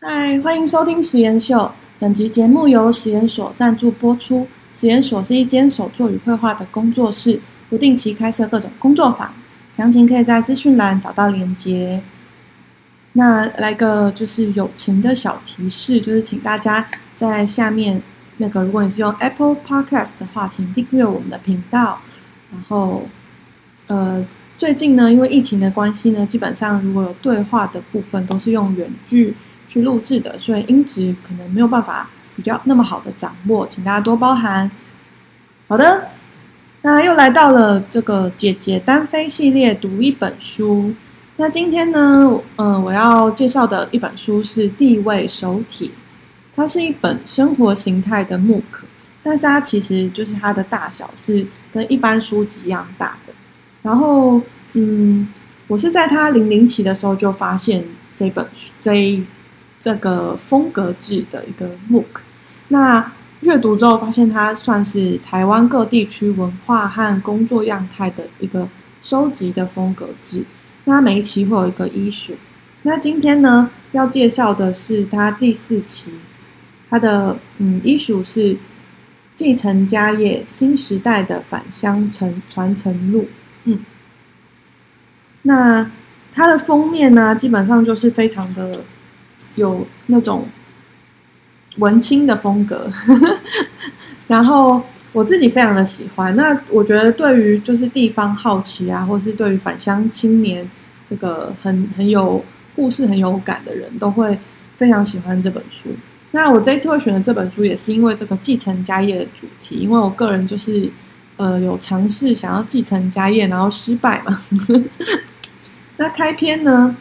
[0.00, 1.68] 嗨，欢迎收听实验秀。
[1.98, 4.46] 本集节目由实验所赞助播出。
[4.72, 9.34] 实验所是一间手作与绘画的工作室，不定期开设各种工作坊，
[9.76, 12.00] 详情可以在资讯栏找到连接。
[13.14, 16.86] 那来个就是友情的小提示，就是请大家
[17.16, 18.00] 在下面
[18.36, 21.98] 那个，如果你是用 Apple Podcast 的话，请订阅我们的频道。
[22.52, 23.02] 然后，
[23.88, 24.24] 呃，
[24.56, 29.34] 最近呢，因为疫情的关系呢，基本上如果有对话的部分都是用远距
[29.68, 34.70] 去录制的，所以音质可能没有办法比较那么好的掌握，请大家多包涵。
[35.68, 36.08] 好的，
[36.80, 40.94] 那又来到了这个姐姐单飞系列读一本书。
[41.36, 45.86] 那今天呢，嗯、我要介绍的一本书是《地位手帖》，
[46.56, 48.86] 它是一本生活形态的木刻
[49.22, 53.32] 但是它其实就是它的大小是跟一般书籍一样大的。
[53.82, 54.40] 然后，
[54.72, 55.28] 嗯，
[55.66, 57.84] 我是在它零零期的时候就发现
[58.16, 59.22] 这本书这。
[59.80, 62.04] 这个风格志的一个 MOOC，
[62.66, 68.68] 那阅读之后发现它算是台湾各地区文化和工作样态的一个
[69.02, 70.42] 收集的风格志。
[70.84, 72.34] 那每一期会有一个衣属。
[72.82, 76.10] 那今天呢要介绍的是它第四期，
[76.90, 78.56] 它的嗯衣属是
[79.36, 83.28] 继承家业新时代的返乡承传承录。
[83.62, 83.78] 嗯，
[85.42, 85.88] 那
[86.34, 88.72] 它的封面呢基本上就是非常的。
[89.58, 90.46] 有那种
[91.76, 92.90] 文青的风格，
[94.26, 96.34] 然后我自己非常的喜欢。
[96.34, 100.68] 那我觉得对于就是地方好奇啊，或是对于返乡青年
[101.10, 102.42] 这个很很有
[102.74, 104.38] 故事、很有感的人，都会
[104.76, 105.90] 非常喜欢这本书。
[106.30, 110.90] 那我这次会选的这本书，也是因为这个继承家业的主题，因为我个人就是
[111.36, 114.38] 呃有尝试想要继承家业，然后失败嘛。
[115.96, 116.96] 那开篇呢？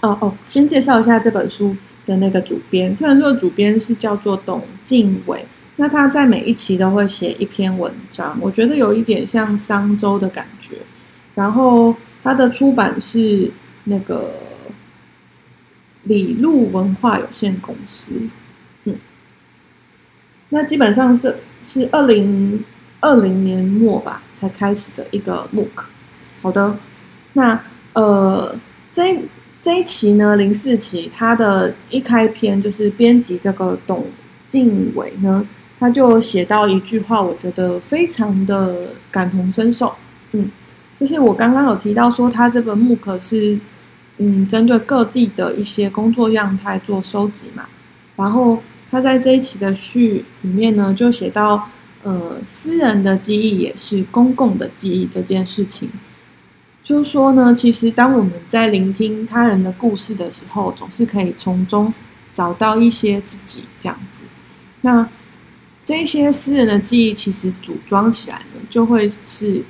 [0.00, 1.74] 哦哦，先介绍一下这本书。
[2.06, 5.44] 的那个主编，这本书的主编是叫做董靖伟。
[5.76, 10.76] 那他在每一期都会写一篇文章，我觉得有一点像商周的感觉。
[11.34, 13.50] 然后他的出版是
[13.84, 14.34] 那个
[16.04, 18.12] 李路文化有限公司。
[18.84, 18.96] 嗯，
[20.50, 22.62] 那基本上是是二零
[23.00, 25.84] 二零年末吧才开始的一个 MOOC。
[26.42, 26.76] 好的，
[27.32, 27.60] 那
[27.94, 28.54] 呃
[28.92, 29.18] 这。
[29.64, 34.04] 这一期呢，零四期，他的一开篇就是编辑这个董
[34.46, 35.42] 靖伟呢，
[35.80, 39.90] 他就写到一句话，我觉得非常的感同身受。
[40.32, 40.50] 嗯，
[41.00, 43.58] 就是我刚刚有提到说，他这个 MOOC 是
[44.18, 47.64] 嗯针对各地的一些工作样态做收集嘛，
[48.16, 51.70] 然后他在这一期的序里面呢，就写到
[52.02, 55.88] 呃，私人的记忆也是公共的记忆这件事情。
[56.84, 61.92] 就是说呢，其实当我们在聆听他人的故事的时候，总是可以从中
[62.34, 64.24] 找到一些自己这样子。
[64.82, 65.08] 那
[65.86, 69.62] 这些私人的记忆，其实组装起来呢，就会是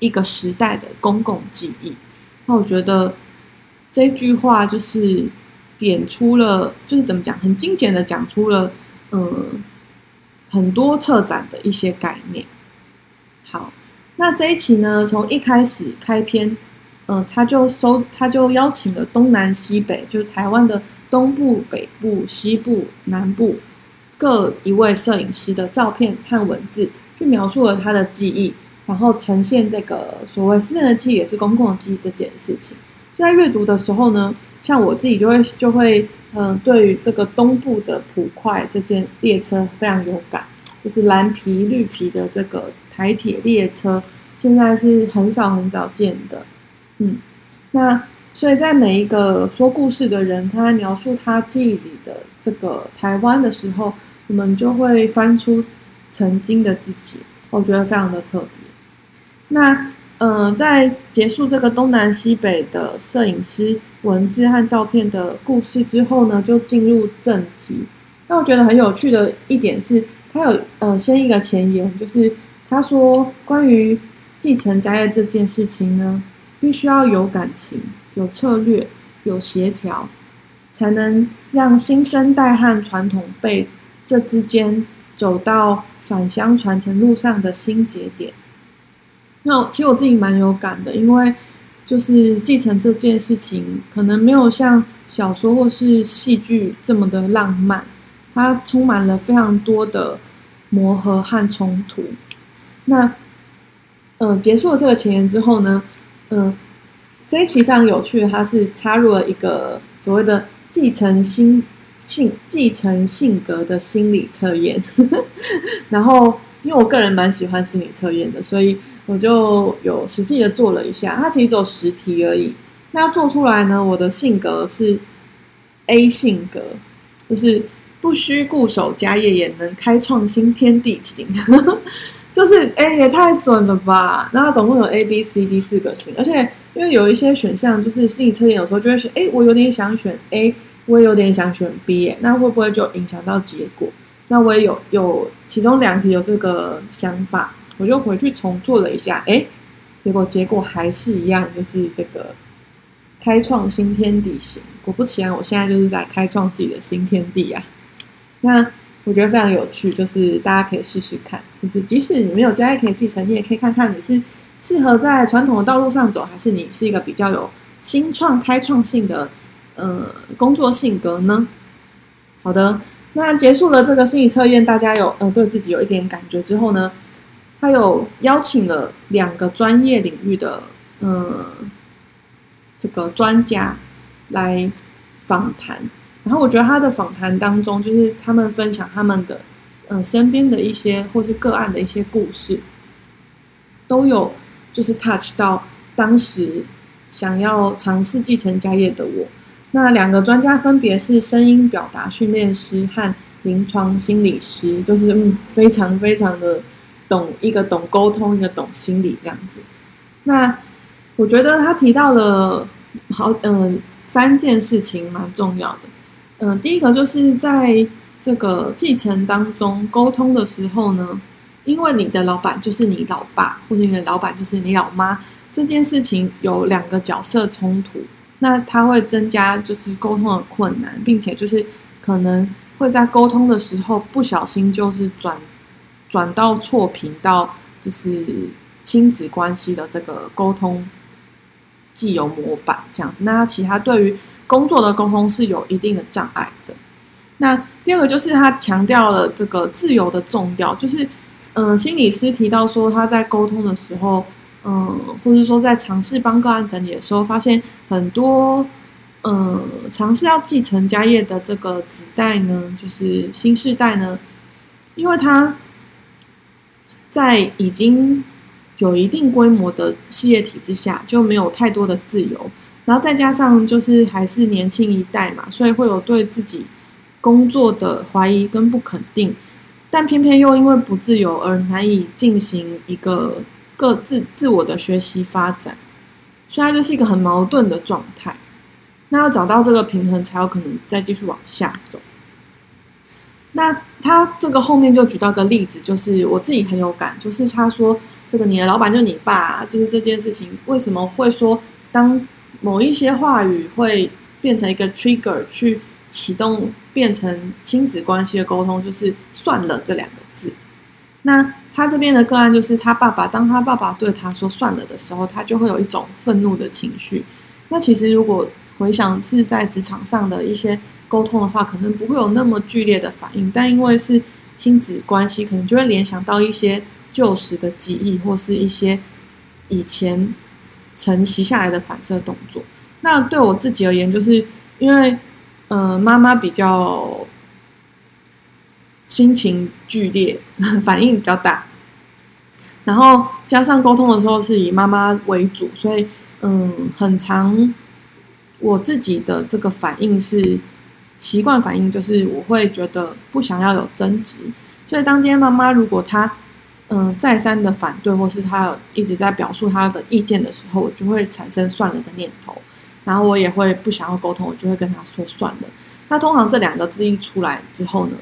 [0.00, 1.92] 一个时代的公共记忆。
[2.46, 3.14] 那我觉得
[3.92, 5.28] 这句话就是
[5.78, 8.72] 点出了，就是怎么讲，很精简的讲出了，
[9.10, 9.46] 呃，
[10.50, 12.44] 很多策展的一些概念。
[14.16, 16.54] 那这一期呢，从一开始开篇，
[17.06, 20.80] 嗯、他就收，他就邀请了东南西北，就是台湾的
[21.10, 23.56] 东部、北部、西部、南部
[24.18, 28.52] 各一位摄影师的照片和文字，去描述了他的记忆，
[28.86, 32.76] 然后呈现这个所谓私人的记忆也是公共的记忆这件事情。
[33.16, 40.44] 就在阅读的时候呢，像我自己就会就会，嗯、对于这个东部的普快这件列车非常有感，
[40.84, 42.70] 就是蓝皮绿皮的这个。
[42.94, 44.02] 台铁列车
[44.40, 46.42] 现在是很少很少见的，
[46.98, 47.16] 嗯，
[47.70, 48.02] 那
[48.34, 53.92] 所以在每一个说故事的人，他描述他记忆里的这个台湾的时候，
[54.26, 55.62] 我们就会翻出
[56.10, 57.16] 曾经的自己，
[57.50, 58.48] 我觉得非常的特别。
[59.48, 67.76] 那、呃，在结束这个东南西北的摄影师文字和照片的故事之后呢，就进入正题。
[68.26, 70.02] 那我觉得很有趣的一点是，
[70.32, 72.32] 他有呃先一个前言，就是。
[72.72, 73.98] 他说：“关于
[74.38, 76.22] 继承家业这件事情呢，
[76.58, 77.78] 必须要有感情、
[78.14, 78.88] 有策略、
[79.24, 80.08] 有协调，
[80.72, 83.68] 才能让新生代和传统辈
[84.06, 84.86] 这之间
[85.18, 88.32] 走到返乡传承路上的新节点。”
[89.44, 91.34] 那其实我自己蛮有感的，因为
[91.84, 97.84] 就是继承这件事情，可能没有像小说或是戏剧这么的浪漫，
[98.32, 100.18] 它充满了非常多的
[100.70, 102.02] 磨合和冲突。
[102.86, 103.14] 那，
[104.18, 105.82] 嗯、结束了这个前言之后呢，
[106.30, 106.52] 嗯、
[107.26, 111.62] 这一期非常有趣，它是插入了一个所谓的继承心
[112.06, 114.82] 性继承性格的心理测验。
[115.90, 118.76] 然后，因为我个人蛮喜欢心理测验的，所以
[119.06, 121.16] 我就有实际的做了一下。
[121.16, 122.52] 它其实只有十题而已。
[122.92, 124.98] 那做出来呢，我的性格是
[125.86, 126.60] A 性格，
[127.28, 127.62] 就是
[128.00, 131.26] 不需固守家业，也能开创新天地型。
[132.32, 134.30] 就是哎，也太准了吧！
[134.32, 140.54] 然后总共有 A、B、C、D 四个型，而且因为有一些选项，就是心理测验有时候就会选，哎，我有点想选 A，
[140.86, 143.88] 我也有点想选 B，那会不会就影响到结果？
[144.28, 149.44] 那我也有有其中两题有这个想法，我就回去重做了一下，哎，
[150.02, 152.34] 结果结果还是一样，就是这个
[153.22, 154.62] 开创新天地型。
[154.84, 157.62] 果不其然，我现在就是在开创自己的新天地啊！
[158.40, 158.66] 那。
[159.04, 164.20] 我觉得非常有趣，就是大家可以试试看，就是即使你没有家业可以继承，你也可以看看你是
[164.60, 167.48] 适合在传统的道路上走，还是你是一个比较有
[167.80, 169.28] 新创、开创性的
[169.76, 170.06] 呃
[170.36, 171.46] 工作性格呢？
[172.42, 172.80] 好的，
[173.12, 176.90] 那结束了这个心理测验，大家有呃对自己有一点感觉之后呢，
[177.60, 180.62] 他有邀请了两个专业领域的
[180.98, 181.46] 呃
[182.78, 183.76] 这个专家
[184.30, 184.68] 来
[185.28, 185.78] 访谈。
[186.24, 189.40] 然后我觉得他的访谈当中，就是他们分享他们的，
[189.92, 192.58] 呃，身边的一些或是个案的一些故事，
[193.86, 194.32] 都有
[194.72, 195.62] 就是 touch 到
[195.94, 196.64] 当时
[197.10, 199.26] 想要尝试继承家业的我。
[199.72, 206.60] 那两个专家分别是声音表达训练师和临床心理师，就是嗯，非常非常的
[207.06, 209.60] 懂，一个懂沟通，一个懂心理这样子。
[210.24, 210.56] 那
[211.16, 212.66] 我觉得他提到了
[213.10, 215.80] 好，嗯、三件事情蛮重要的。
[216.38, 217.86] 嗯，第一个就是在
[218.22, 221.20] 这个继承当中沟通的时候呢，
[221.64, 225.18] 因为你的老板就是你老爸，或者你的老板就是你老妈，
[225.52, 228.00] 这件事情有两个角色冲突，
[228.38, 231.66] 那它会增加就是沟通的困难，并且就是
[232.00, 232.48] 可能
[232.78, 235.36] 会在沟通的时候不小心就是转
[236.08, 237.54] 转到错频道，
[237.84, 238.24] 就是
[238.84, 240.88] 亲子关系的这个沟通
[241.92, 243.24] 既有模板这样子。
[243.24, 244.16] 那其他对于
[244.46, 246.74] 工作的沟通是有一定的障碍的。
[247.42, 251.06] 那第二个就是他强调了这个自由的重要，就是，
[251.54, 254.24] 嗯、心理师提到说他在沟通的时候，
[254.64, 258.64] 嗯、或者说在尝试帮个案整理的时候，发现很多，
[259.24, 259.60] 嗯、
[259.90, 264.16] 尝试要继承家业的这个子代呢，就是新世代呢，
[264.94, 265.56] 因为他
[267.10, 268.22] 在已经
[268.78, 272.48] 有一定规模的事业体制下，就没有太多的自由。
[272.84, 276.64] 然后再加上就是还是年轻一代嘛，所以会有对自己
[277.22, 279.34] 工作的怀疑跟不肯定，
[279.90, 283.38] 但偏偏又因为不自由而难以进行一个
[283.78, 285.74] 各自自我的学习发展，
[286.50, 288.36] 所以它就是一个很矛盾的状态。
[289.08, 291.98] 那要找到这个平衡，才有可能再继续往下走。
[293.52, 297.98] 那他这个后面就举到个例子，就是我自己很有感，就是他说
[298.28, 301.58] 这个你的老板就是你爸，就是这件事情为什么会说
[301.90, 302.20] 当。
[302.64, 304.08] 某一些话语会
[304.40, 305.80] 变成一个 trigger 去
[306.12, 310.52] 启动变成亲子关系的沟通，就是算了这两个字。
[311.22, 317.24] 那他这边的个案就是他爸爸，当他爸爸对他说算了的时候，他就会有一种愤怒的情绪。
[317.70, 318.48] 那其实如果
[318.78, 320.78] 回想是在职场上的一些
[321.08, 324.22] 沟通的话，可能不会有那么剧烈的反应，但因为是
[324.56, 328.98] 亲子关系，可能就会联想到一些旧时的记忆，或是一些
[329.68, 330.32] 以前。
[330.94, 332.62] 承袭下来的反射动作，
[333.00, 334.44] 那对我自己而言，就是
[334.78, 335.16] 因为，
[335.72, 337.26] 呃，妈妈比较
[339.06, 340.38] 心情剧烈，
[340.84, 341.64] 反应比较大，
[342.84, 346.06] 然后加上沟通的时候是以妈妈为主，所以，
[346.42, 347.72] 嗯，很常
[348.58, 350.58] 我自己的这个反应是
[351.18, 354.36] 习惯反应，就是我会觉得不想要有争执，
[354.86, 356.30] 所以当今天妈妈如果她。
[356.94, 362.54] 嗯，再三的反对，或是她一直在表述她的意见的时候，我就会产生算了的念头，
[363.04, 365.68] 然后我也会不想要沟通，我就会跟他说算了。
[366.08, 368.16] 那通常这两个字一出来之后呢，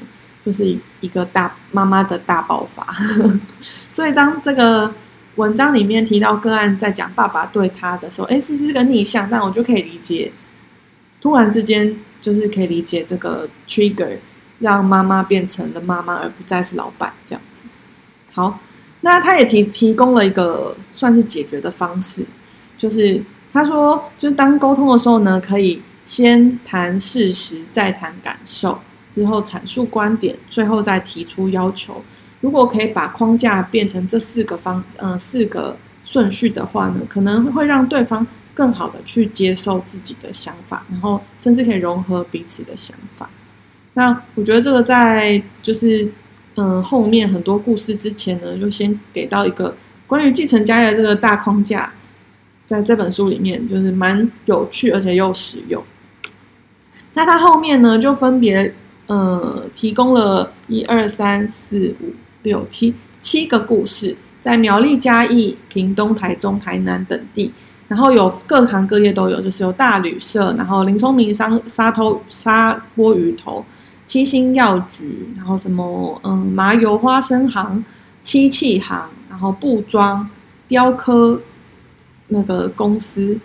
[0.45, 2.87] 就是一个大妈妈的大爆发。
[3.91, 4.93] 所以当这个
[5.35, 10.31] 文章里面提到个案在讲爸爸对他的时候，哎，是是个逆向，但我就可以理解，
[11.19, 14.17] 突然之间就是可以理解这个 trigger
[14.59, 17.65] 让妈妈变成了妈妈，而不再是老板这样子。
[18.31, 18.59] 好，
[19.01, 22.25] 那他也提提供了一个算是解决的方式，
[22.77, 23.21] 就是
[23.53, 28.79] 他说，就是当沟通的时候呢，可以先谈事实，再谈感受，
[29.13, 32.01] 之后阐述观点，最后再提出要求。
[32.39, 43.29] 如果可以把框架变成这四个方，呃，四个顺序的话呢，可能会让对方更好的去接受自己的想法，然后甚至可以融合彼此的想法。
[43.93, 46.05] 那我觉得这个在就是
[46.55, 49.75] 嗯、呃、后面很多故事之前呢，就先给到一个
[50.07, 51.91] 关于继承家业的这个大框架，
[52.71, 55.83] 在这本书里面就是蛮有趣而且又实用。
[57.13, 58.73] 那它后面呢，就分别
[59.07, 62.13] 呃提供了一二三四五
[62.43, 67.51] 六七七个故事，在苗栗、嘉义、屏东、台中、台南等地。
[67.89, 73.65] 然后有各行各业都有，就是有大旅社，然后林聪明沙沙头砂锅鱼头，
[74.05, 77.83] 七星药局，然后什么嗯麻油花生行、
[78.23, 80.25] 漆器行，然后布庄、
[80.69, 81.41] 雕刻
[82.31, 83.39] 那个公司，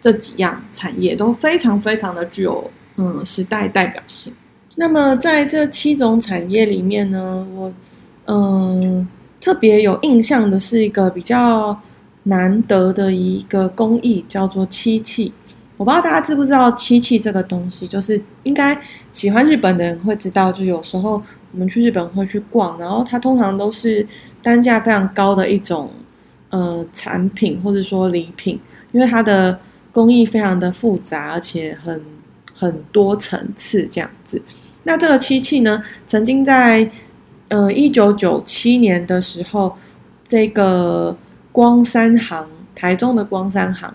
[0.00, 4.32] 这几样产业都非常非常的具有嗯时代代表性。
[4.74, 7.72] 那么在这七种产业里面呢，我
[8.26, 9.08] 嗯
[9.40, 11.80] 特别有印象的是一个比较。
[12.28, 15.32] 难得的一个工艺叫做漆器，
[15.76, 18.76] 我不知道大家知不知道漆器这个东西，就是应该
[19.12, 24.04] 喜欢日本的人会知道，就有时候我们去日本会去逛，然后它通常都是
[24.42, 25.88] 单价非常高的一种
[26.56, 28.58] 呃产品或者说礼品，
[28.92, 29.58] 因为它的
[29.92, 32.00] 工艺非常的复杂，而且很
[32.54, 34.40] 很多层次这样子。
[34.84, 36.90] 那这个漆器呢，曾经在
[37.48, 39.76] 呃一九九七年的时候，
[40.24, 41.16] 这个。
[41.56, 43.90] 光山行，台中的光山行，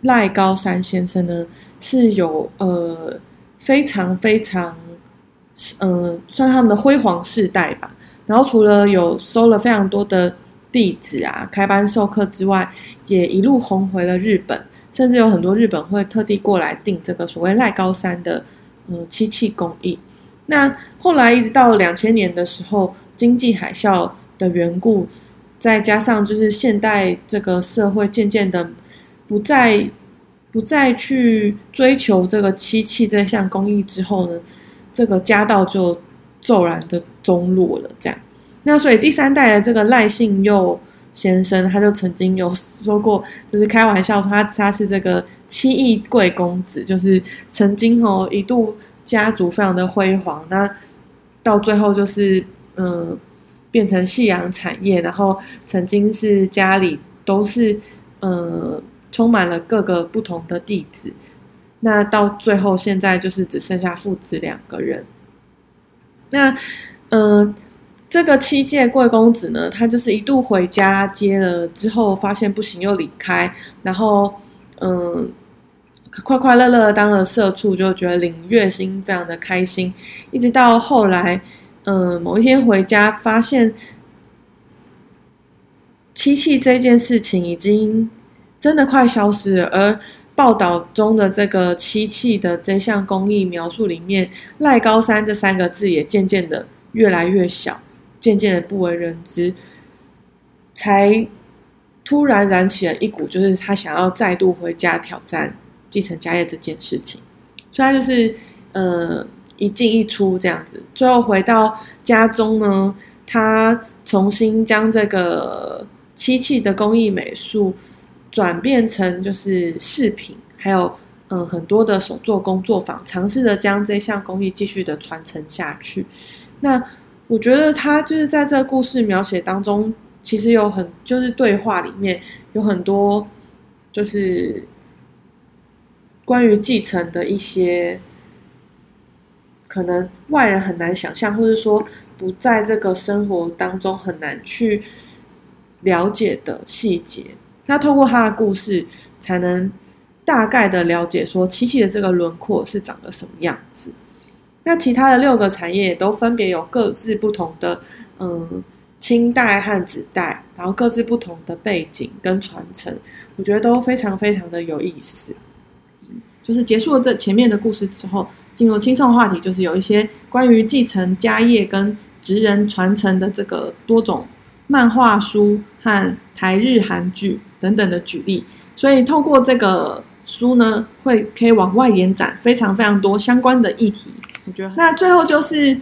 [0.00, 1.46] 赖高山先生呢
[1.78, 3.14] 是有呃
[3.60, 4.74] 非常非常
[5.78, 7.88] 呃算他们的辉煌世代吧。
[8.26, 10.34] 然后除了有收了非常多的
[10.76, 12.70] 弟子啊，开班授课之外，
[13.06, 18.44] 也一路红回了日本，甚至有很多日本会特地过来订这个所谓赖高山的
[18.88, 19.98] 嗯漆器工艺。
[20.48, 25.08] 那后来一直到两千年的时候，经济海啸的缘故。
[25.58, 28.70] 再加上就是现代这个社会渐渐的
[29.26, 29.88] 不再
[30.52, 34.38] 不再去追求这个漆器这项工艺之后呢，
[34.92, 35.98] 这个家道就
[36.42, 37.90] 骤然的中落了。
[37.98, 38.18] 这样，
[38.66, 40.78] 那所以第三代的这个赖信佑
[41.14, 50.68] 先生，他就曾经有说过，就是开玩笑说他他是这个七亿贵公子，就是曾经哦一度家族非常的辉煌，那
[51.42, 52.44] 到最后就是
[52.76, 53.18] 嗯。
[53.68, 57.78] 变成夕阳产业，然后曾经是家里都是
[58.20, 58.82] 呃
[59.12, 61.12] 充满了各个不同的弟子，
[61.80, 65.04] 那到最后现在就是只剩下父子两个人。
[66.30, 66.56] 那
[67.10, 67.54] 呃
[68.08, 74.34] 这个七届贵公子呢，他就是一度回家接了之后，发现不行又离开，然后
[74.80, 75.30] 嗯、
[76.22, 79.92] 快快乐乐当了社畜，就觉得领月薪非常的开心，
[80.30, 81.40] 一直到后来。
[81.88, 83.72] 嗯，某一天回家发现
[86.12, 88.10] 漆器这件事情已经
[88.58, 90.00] 真的快消失了，而
[90.34, 97.80] 报道中的这个漆器的这项工艺描述里面，赖高山这三个字也渐渐的越来越小，
[98.20, 99.54] 渐渐的不为人知，
[100.74, 101.26] 才
[102.04, 105.56] 突然燃起了一股，就是他想要再度回家挑战
[105.90, 107.20] 继承家业这件事情，
[107.70, 108.34] 所以他就是
[108.72, 109.26] 呃。
[109.58, 112.94] 一进一出这样子，最后回到家中呢，
[113.26, 117.74] 他重新将这个漆器的工艺美术
[118.30, 120.94] 转变成就是饰品，还有
[121.28, 126.04] 嗯很多的手作工作坊，尝试着将这项工艺继续的传承下去。
[126.60, 126.78] 那
[127.28, 129.92] 我觉得他就是在这个故事描写当中，
[130.22, 132.20] 其实有很就是对话里面
[132.52, 133.26] 有很多
[133.92, 134.64] 就是
[136.24, 138.00] 关于继承的一些。
[139.68, 141.84] 可能外人很难想象，或者说
[142.16, 144.80] 不在这个生活当中很难去
[145.80, 147.26] 了解的细节，
[147.66, 148.86] 那透过他的故事，
[149.20, 149.70] 才能
[150.24, 153.92] 大概的了解说七七的这个轮廓是长得什么样子。
[154.66, 157.80] 那其他的六个产业也都分别有各自不同的
[158.18, 158.62] 嗯
[159.00, 162.94] 清代和子代，然后各自不同的背景跟传承，
[163.36, 165.34] 我觉得都非常非常的有意思。
[166.42, 168.28] 就是结束了这前面的故事之后。
[168.56, 174.26] 进入轻创话题，就是有一些关于继承家业跟职人传承的这个多种
[174.66, 178.42] 漫画书和台日韩剧等等的举例，
[178.74, 184.08] 所以透过这个书呢，会可以往外延展非常非常多相关的议题。
[184.76, 185.78] 那最后就是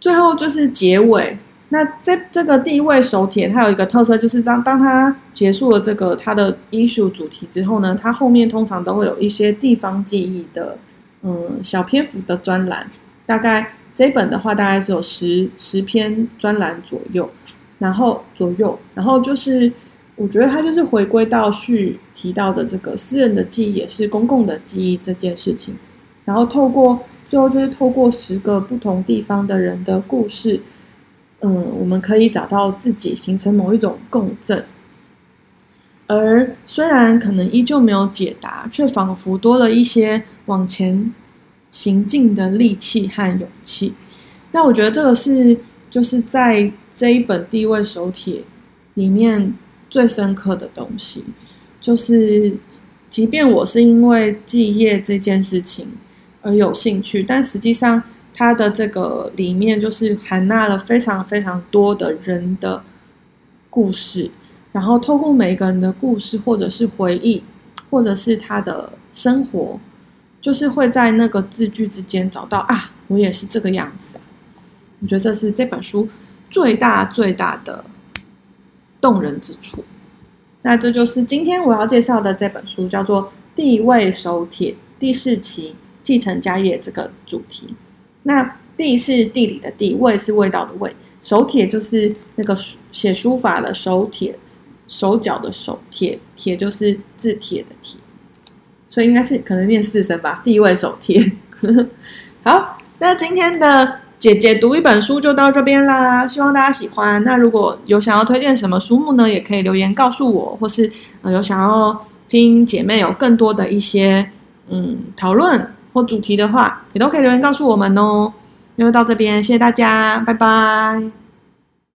[0.00, 1.36] 最后就是结尾。
[1.68, 10.76] 那这这个第一位手帖，它有一个特色，就是当当它结束了这个它的 issue 主题之后呢，它后面通常都会有一些地方记忆的。
[11.24, 12.90] 嗯，小篇幅的专栏，
[13.24, 17.30] 大概这本的话，大概是有十十篇专栏左右，
[17.78, 19.72] 然后左右，然后就是
[20.16, 25.72] 我觉得它就是回归到序提到的这个私人的记忆也是公共的记忆这件事情，
[26.24, 26.98] 然后透过
[27.32, 30.60] 最后就是透过十个不同地方的人的故事，
[31.40, 34.62] 嗯，我们可以找到自己，形成某一种共振。
[36.06, 41.10] 而虽然可能依旧没有解答，却仿佛多了一些往前
[41.70, 43.94] 行进的力气和勇气。
[44.50, 45.56] 那我觉得这个是
[45.90, 48.42] 就是在这一本地位手帖
[48.92, 49.54] 里面
[49.88, 51.24] 最深刻的东西，
[51.80, 52.52] 就是
[53.08, 55.86] 即便我是因为继业这件事情
[56.42, 58.02] 而有兴趣，但实际上
[58.34, 62.82] 它的这个里面就是含纳了非常非常多的人的
[63.70, 64.30] 故事。
[64.72, 67.42] 然后透过每一个人的故事，或者是回忆，
[67.90, 69.78] 或者是他的生活，
[70.40, 74.24] 就是会在那个字句之间找到啊，我也是这个样子啊。
[75.00, 76.08] 我觉得这是这本书
[76.48, 77.84] 最大最大的
[78.98, 79.84] 动人之处。
[80.62, 87.74] 那这就是今天我要介绍的这本书，叫做《地位手帖》第四期继承家业这个主题。
[88.22, 92.56] 那地是地理的地，味是味道的味，手帖就是那个
[92.90, 94.38] 写书法的手帖。
[94.88, 97.98] 手脚的手，帖帖就是字帖的帖，
[98.90, 100.42] 所以应该是可能念四声吧。
[100.44, 101.32] 地位手帖，
[102.44, 107.24] 好，那今天的姐姐读一本书就到这边啦，希望大家喜欢。
[107.24, 110.90] 那如果有想要推荐什么书目呢，也可以留言告诉我，或是
[111.24, 114.30] 有想要听姐妹有更多的一些
[114.66, 118.32] 嗯讨论或主题的话，也都可以留言告诉我们哦。
[118.76, 121.21] 因为到这边，谢谢大家，拜拜。